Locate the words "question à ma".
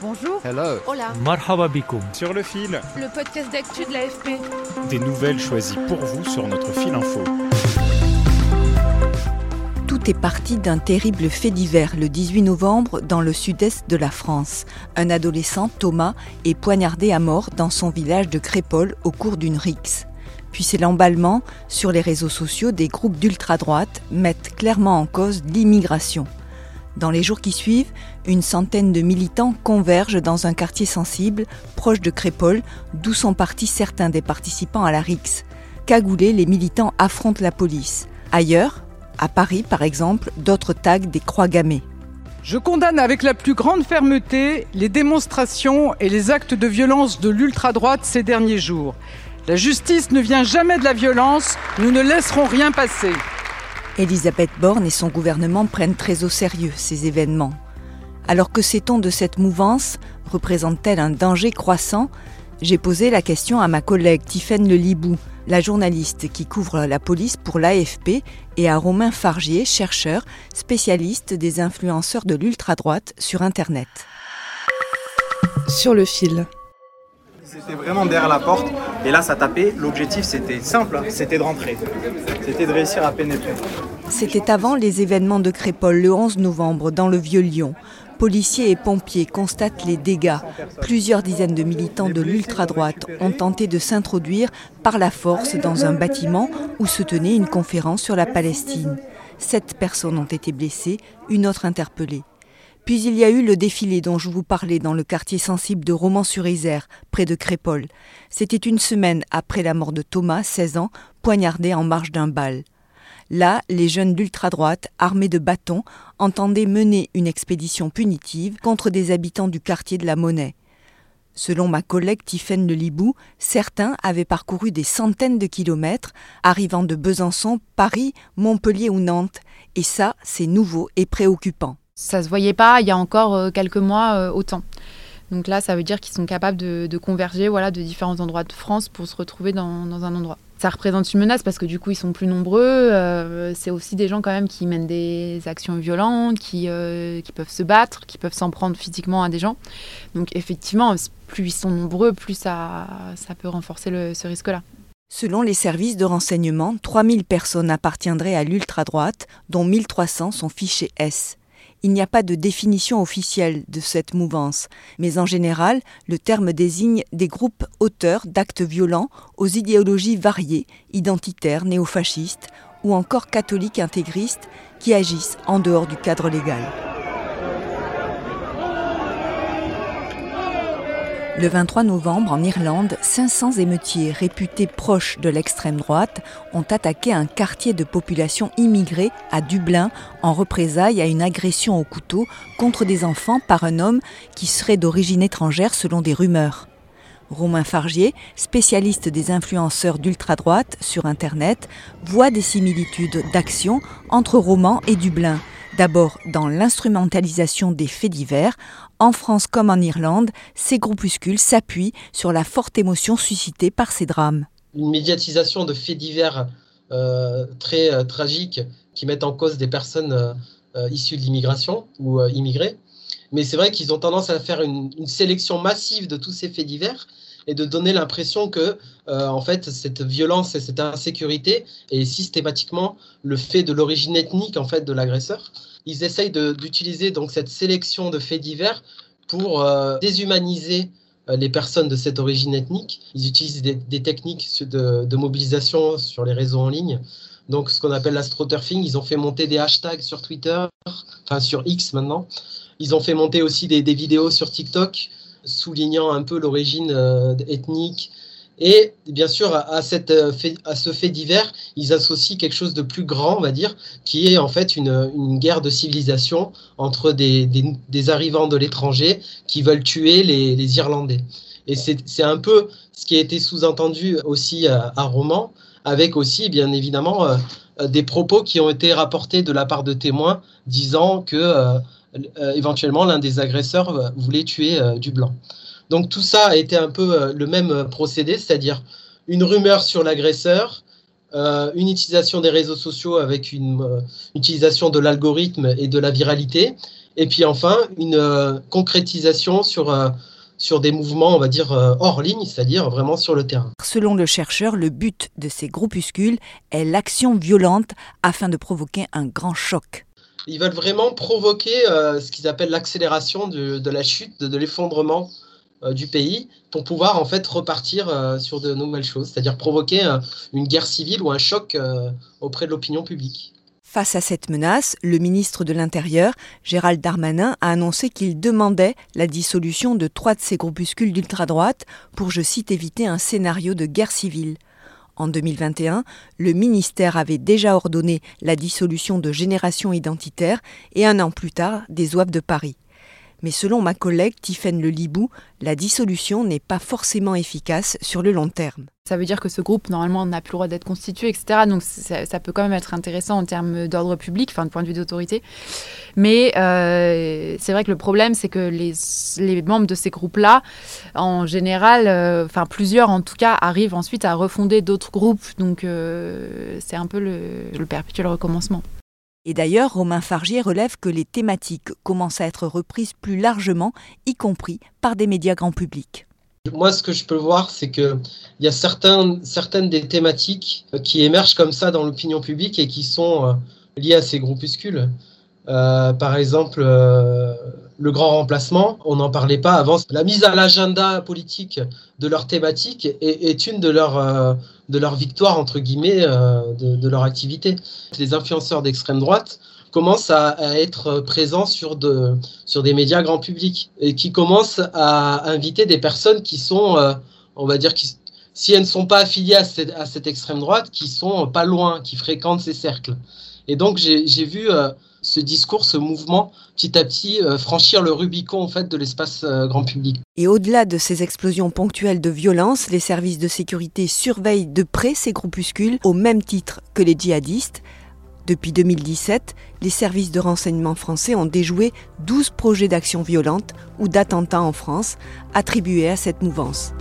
63.22-63.80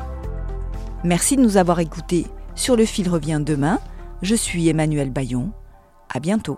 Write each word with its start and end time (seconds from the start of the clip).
Merci 1.06 1.38
de 1.38 1.42
nous 1.42 1.56
avoir 1.56 1.80
écoutés. 1.80 2.28
Sur 2.56 2.76
le 2.76 2.84
fil 2.84 3.08
revient 3.08 3.42
demain. 3.42 3.80
Je 4.22 4.36
suis 4.36 4.68
Emmanuel 4.68 5.10
Bayon. 5.10 5.52
À 6.14 6.20
bientôt. 6.20 6.58